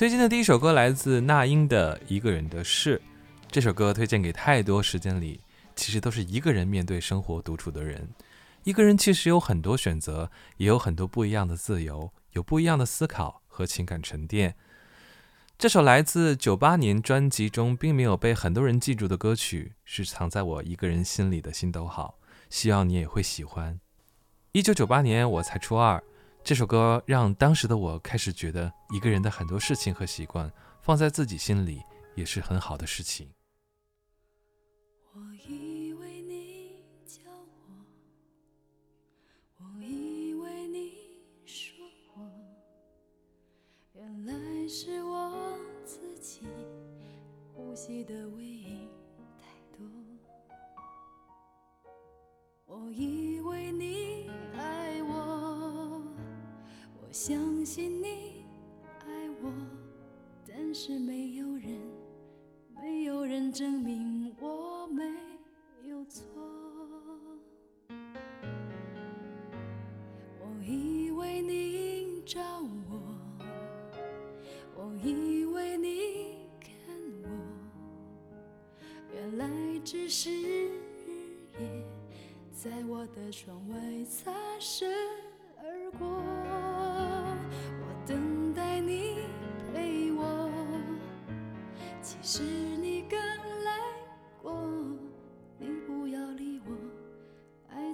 [0.00, 2.98] 推荐的第一首歌来自那英的《一个人的事》。
[3.50, 5.38] 这首歌推荐给太多时间里，
[5.76, 8.08] 其实都是一个人面对生活独处的人。
[8.62, 14.54] 一个人其实有很多选择，也有很多不一样的自由，有不一样的思考和情感沉淀。
[15.58, 23.78] 这首来自九八年专辑中并没有被很多人记住的歌曲，是藏在我一个人心里的心都好，希望你也会喜欢。
[24.52, 26.02] 一九九八年我才初二。
[26.42, 30.50] 这首歌让当时的我开始觉得，一个人的很多事情和习惯
[30.80, 31.80] 放在自己心里
[32.16, 33.30] 也是很好的事情。
[35.12, 37.84] 我以为你叫我，
[39.58, 40.92] 我以为你
[41.44, 41.86] 说
[42.16, 42.28] 我，
[43.92, 44.34] 原来
[44.66, 46.40] 是我自己
[47.54, 48.49] 呼吸的尾
[57.22, 58.46] 相信你
[59.00, 59.52] 爱我，
[60.48, 61.78] 但是没有人，
[62.74, 65.04] 没有人证明我没
[65.86, 66.24] 有错。
[70.40, 72.40] 我以为你找
[72.88, 72.98] 我，
[74.74, 76.72] 我以为你看
[77.22, 77.28] 我，
[79.12, 80.70] 原来只是日
[81.58, 81.84] 夜
[82.50, 84.90] 在我的窗外擦身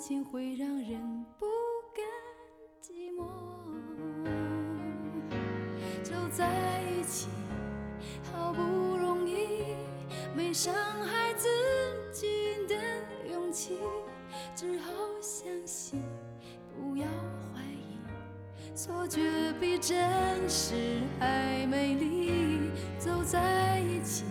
[0.07, 1.47] 情会让人不
[1.93, 2.07] 甘
[2.81, 3.27] 寂寞。
[6.05, 7.27] 就在一起，
[8.31, 8.62] 好不
[8.97, 9.75] 容易，
[10.37, 11.49] 没伤害自
[12.12, 12.77] 己的
[13.29, 13.81] 勇气，
[14.55, 16.01] 只好相信，
[16.73, 17.05] 不要
[17.53, 18.77] 怀疑。
[18.77, 19.99] 错觉比真
[20.49, 24.23] 实还美丽，走在一起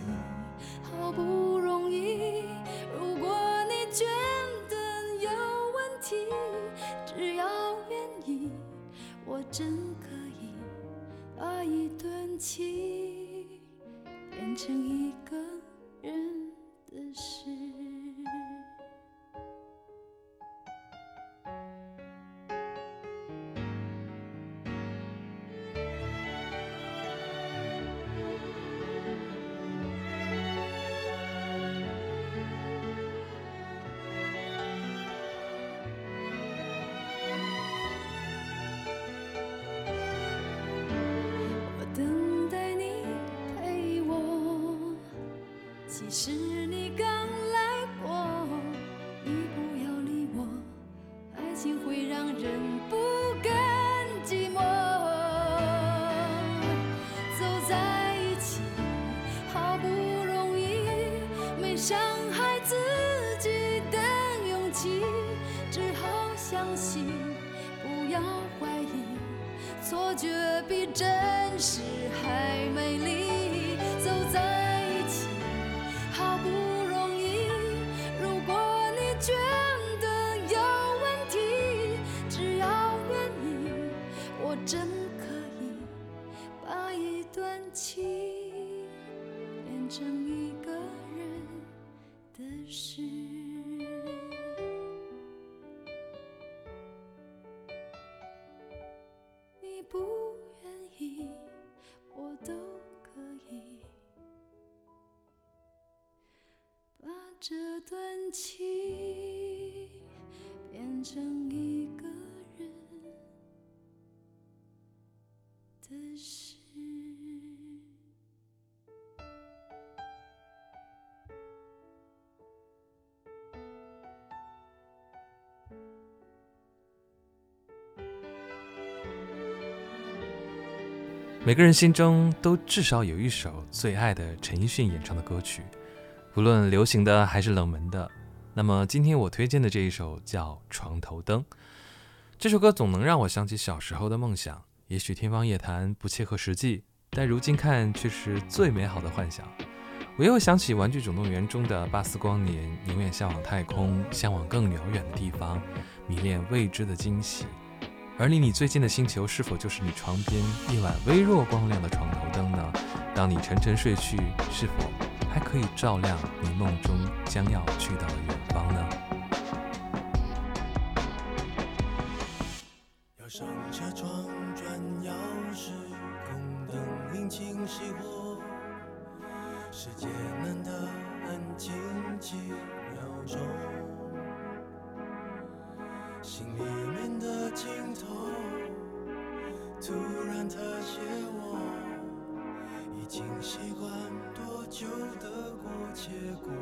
[12.36, 13.46] 一段情
[14.30, 15.05] 变成一
[92.38, 93.25] 的事。
[131.46, 135.62] 每个人心中都至少有一首最爱的陈奕迅演唱的歌曲。
[136.34, 138.10] 无论流行的还是冷门的，
[138.52, 141.40] 那么今天我推荐的这一首叫《床头灯》。
[142.36, 149.46] 这首歌总能让我想起小时候的梦想，也许天方夜谭，不切合实际，但如今看却是最美好的幻想。
[150.18, 155.62] 我又想起《玩具总动员》中的巴斯光年，宁愿向往太空，向往更遥远的地方，
[156.08, 157.46] 迷恋未知的惊喜。
[158.18, 162.72] 而离你最近的星球，是否就是你床边一晚微弱光亮的床头灯呢？
[163.14, 164.16] 当你沉沉睡去，
[164.50, 164.90] 是否？
[165.30, 166.96] 还可以照亮你梦中
[167.26, 168.88] 将要去到的远方呢。
[173.20, 174.08] 要上车窗
[174.54, 174.66] 转
[175.02, 175.10] 钥
[175.54, 175.72] 匙，
[176.26, 176.74] 空灯。
[177.12, 178.38] 明清熄火，
[179.70, 180.06] 世界
[180.42, 180.70] 难得
[181.26, 181.74] 安静
[182.18, 183.38] 几秒钟，
[186.22, 186.62] 心里
[187.56, 188.14] 尽头
[189.80, 189.94] 突
[190.26, 191.00] 然特写
[191.32, 191.58] 我，
[192.94, 193.90] 已经习惯
[194.34, 194.86] 多久
[195.18, 196.10] 得过且
[196.44, 196.52] 过。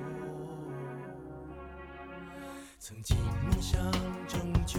[2.79, 3.91] 曾经梦想
[4.29, 4.79] 终究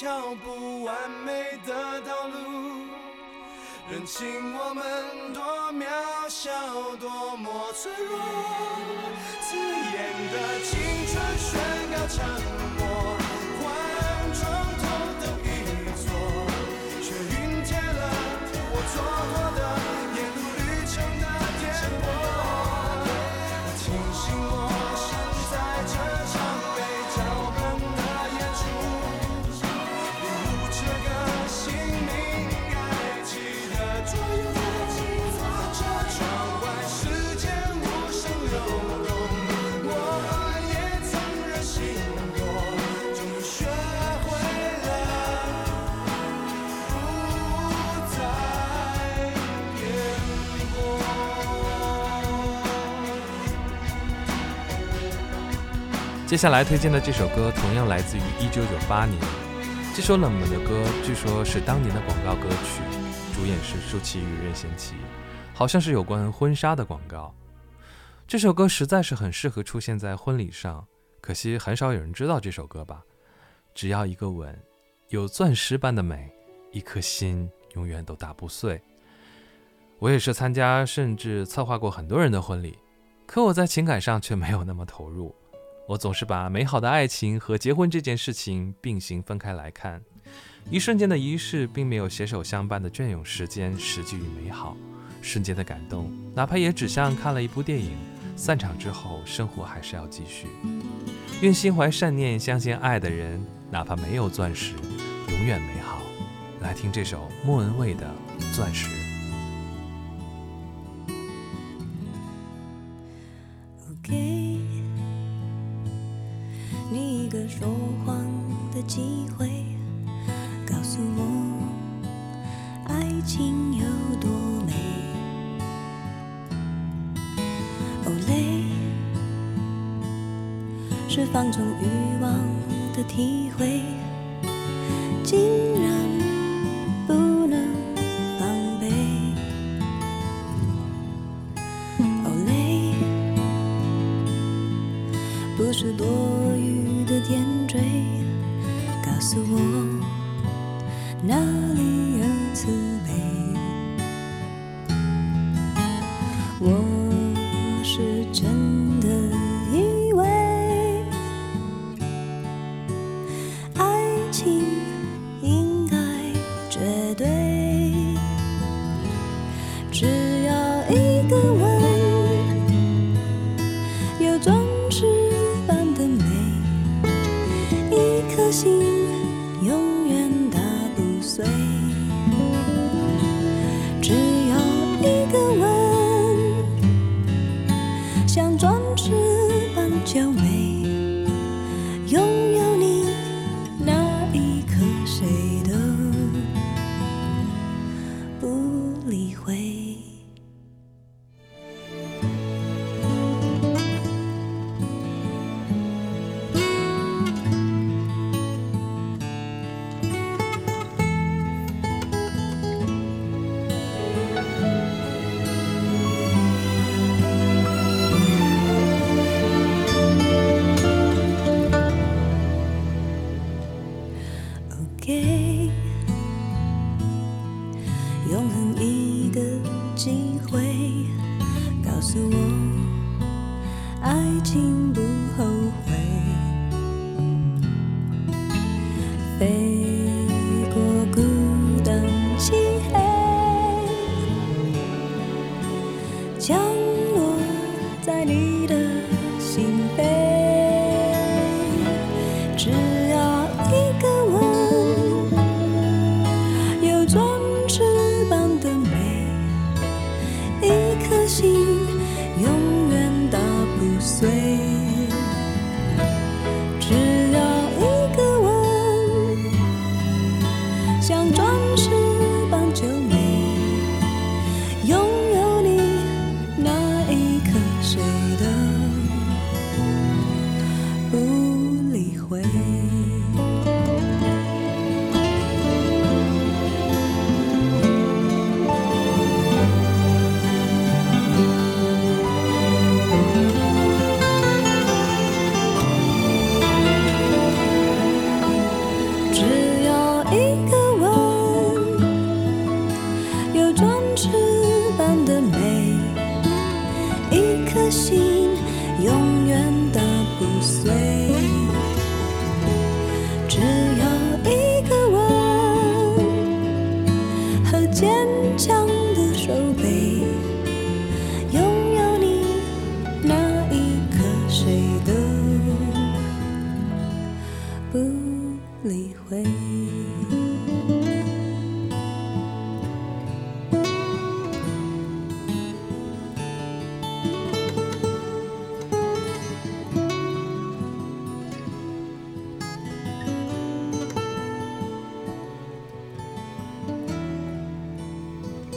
[0.00, 2.86] 条不完美的道路。
[3.90, 4.26] 认清
[4.56, 5.42] 我们多
[5.74, 5.84] 渺
[6.26, 6.50] 小，
[6.96, 8.18] 多么脆弱。
[9.42, 9.98] 刺眼
[10.32, 10.72] 的青
[11.06, 11.50] 春宣
[11.92, 12.16] 告沉
[56.26, 59.18] 接下来推荐的这首歌同样来自于1998年，
[59.96, 62.99] 这首冷门的歌据说是当年的广告歌曲，
[63.40, 64.96] 主演是舒淇与任贤齐，
[65.54, 67.34] 好像是有关婚纱的广告。
[68.28, 70.86] 这首歌实在是很适合出现在婚礼上，
[71.22, 73.02] 可惜很少有人知道这首歌吧。
[73.74, 74.54] 只要一个吻，
[75.08, 76.30] 有钻石般的美，
[76.70, 78.78] 一颗心永远都打不碎。
[80.00, 82.76] 我也是参加甚至策划过很多人的婚礼，
[83.24, 85.34] 可我在情感上却没有那么投入。
[85.88, 90.04] 我总是把美好的爱情和结婚这件事情并行分开来看，
[90.70, 94.76] 一瞬间的仪式并没有携手相伴的隽永时间实际与美好，
[95.22, 97.96] 瞬间的感动，哪怕也只像看了一部电影，
[98.36, 100.46] 散场之后生活还是要继续。
[101.40, 104.74] 愿心怀善念、相信爱的人，哪怕没有钻石，
[105.28, 106.02] 永远美好。
[106.60, 108.14] 来听这首莫文蔚的
[108.54, 108.86] 《钻石》。
[123.20, 123.84] 爱情有
[124.18, 124.30] 多
[124.66, 124.72] 美。
[128.06, 128.64] 哦累，
[131.06, 131.84] 是放纵欲
[132.22, 132.32] 望
[132.94, 133.39] 的体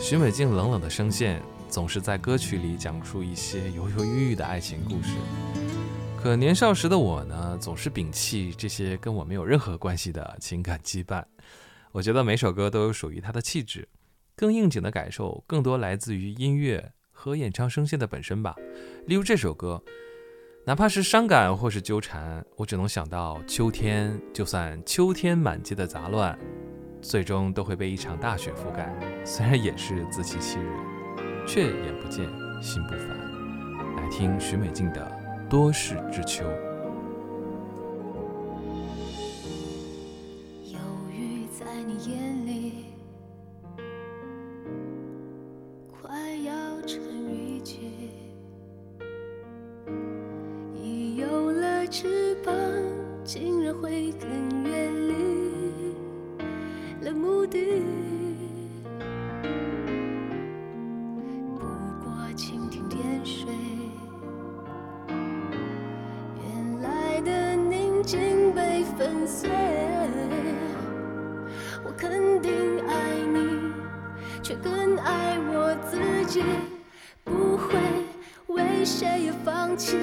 [0.03, 5.15] 许美静冷冷的声线，总是在歌曲里讲述一些犹犹豫豫的爱情故事。
[6.21, 11.23] 可年少时的我呢，总是摒弃这些跟我没有任何关系的情感羁绊。
[11.93, 13.87] 我觉得每首歌都有属于它的气质，
[14.35, 18.53] 更应景的感受更多来自于音乐和演唱声线的本身吧。
[19.07, 19.81] 例如这首歌，
[20.65, 26.37] 哪怕是伤感或是纠缠，我只能想到秋天，就算秋天满街的杂乱，
[27.01, 28.93] 最终都会被一场大雪覆盖。
[29.25, 30.67] 虽然也是自欺欺人，
[31.47, 32.27] 却眼不见
[32.61, 33.07] 心不烦。
[33.97, 35.01] 来听许美静的
[35.47, 36.43] 《多事之秋》。
[79.83, 79.97] 也放弃。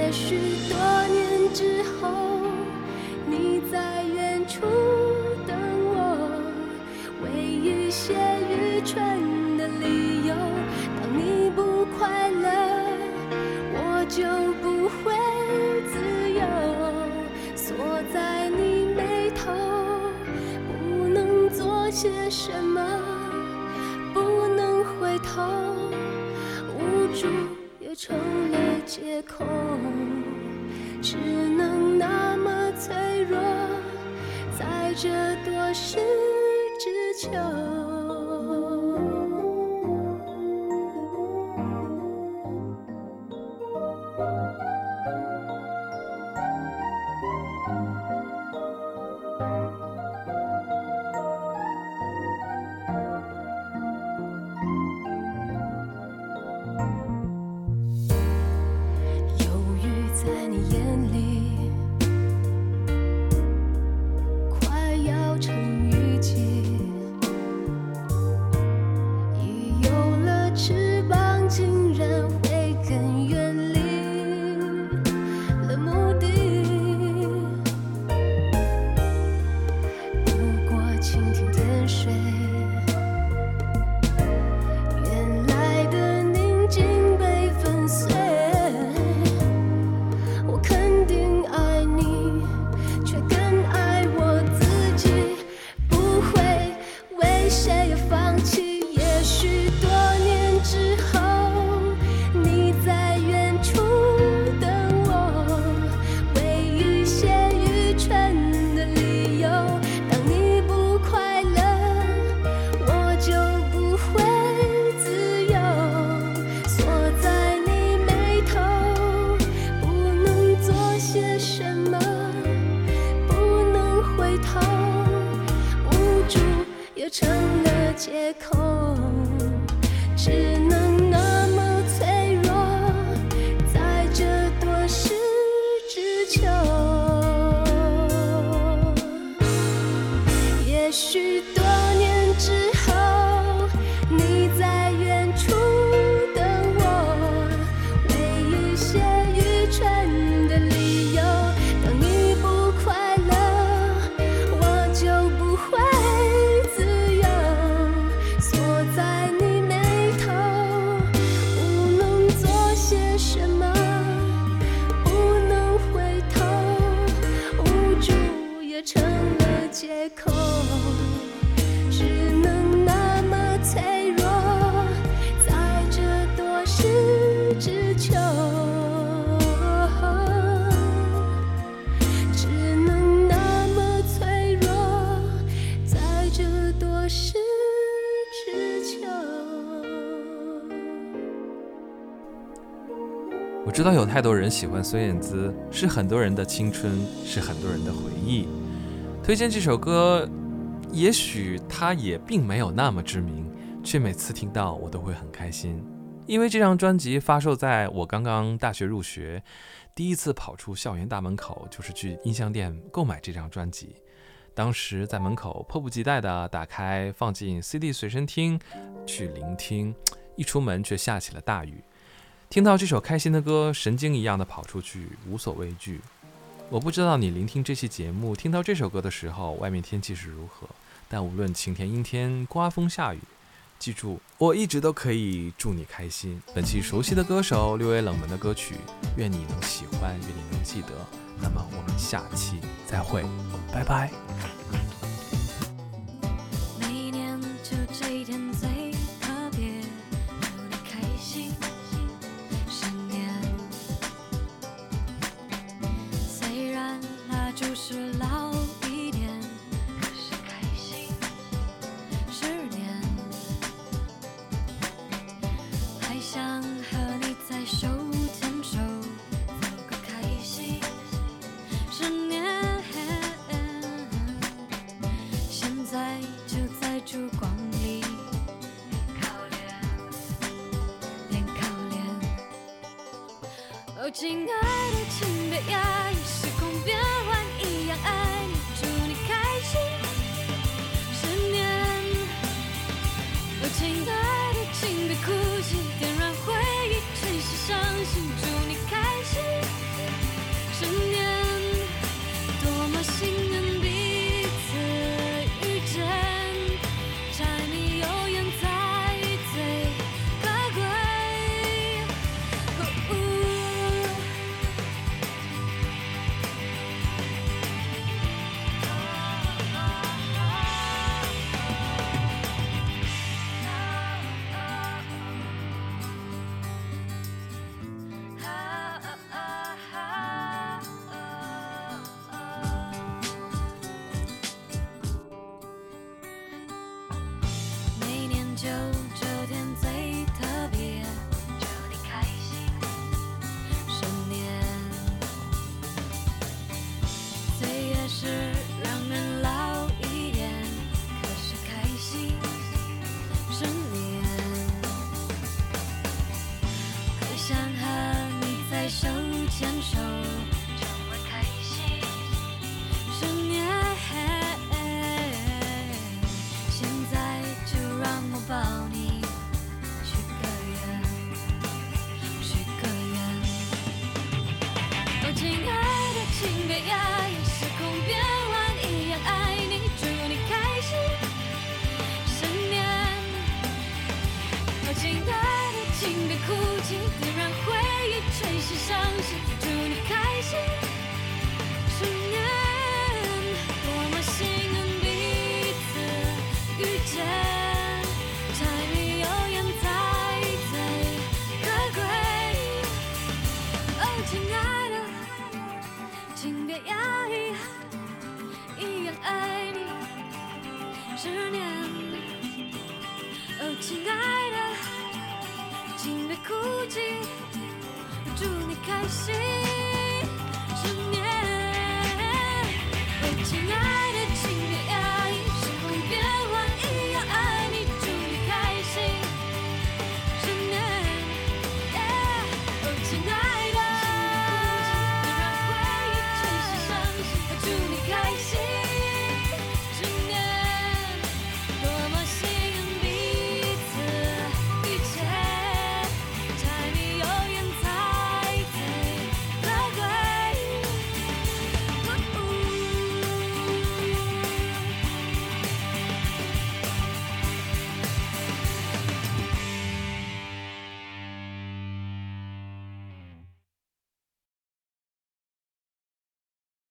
[0.00, 0.36] 也许
[0.68, 0.76] 多
[1.08, 2.08] 年之后，
[3.26, 4.60] 你在远处
[5.46, 6.30] 等我，
[7.22, 8.14] 为一些
[8.50, 10.34] 愚蠢的理由，
[11.00, 12.48] 当你不快乐，
[13.74, 14.24] 我就
[14.62, 15.14] 不会
[15.92, 15.94] 自
[16.32, 16.40] 由，
[17.54, 17.76] 锁
[18.12, 19.52] 在你眉头，
[20.68, 22.80] 不能做些什么，
[24.14, 25.42] 不能回头，
[26.78, 27.26] 无助
[31.08, 33.38] 只能那么脆弱，
[34.58, 35.08] 在这
[35.48, 35.98] 多事
[194.16, 196.90] 太多人喜欢孙燕姿，是很多人的青春，
[197.22, 198.48] 是很多人的回忆。
[199.22, 200.26] 推荐这首歌，
[200.90, 203.46] 也许它也并没有那么知名，
[203.84, 205.84] 却每次听到我都会很开心，
[206.24, 209.42] 因为这张专辑发售在我刚刚大学入学，
[209.94, 213.96] 第一次跑出校园大门口就是去音像店购买这张专辑。
[214.54, 218.58] 当时在门口迫不及待地打开放进 CD 随身听
[219.04, 219.94] 去聆听，
[220.36, 221.84] 一出门却下起了大雨。
[222.48, 226.00] 听到这首开心的歌，神经一样的跑出去，无所畏惧。
[226.70, 230.66] 我不知道你聆听这期节目，听到这首歌的时候，外面天气是如何。
[231.08, 233.20] 但无论晴天、阴天、刮风、下雨，
[233.78, 236.40] 记住，我一直都可以祝你开心。
[236.54, 238.76] 本期熟悉的歌手，略微冷门的歌曲，
[239.16, 240.88] 愿你能喜欢，愿你能记得。
[241.40, 243.22] 那么我们下期再会，
[243.72, 244.10] 拜拜。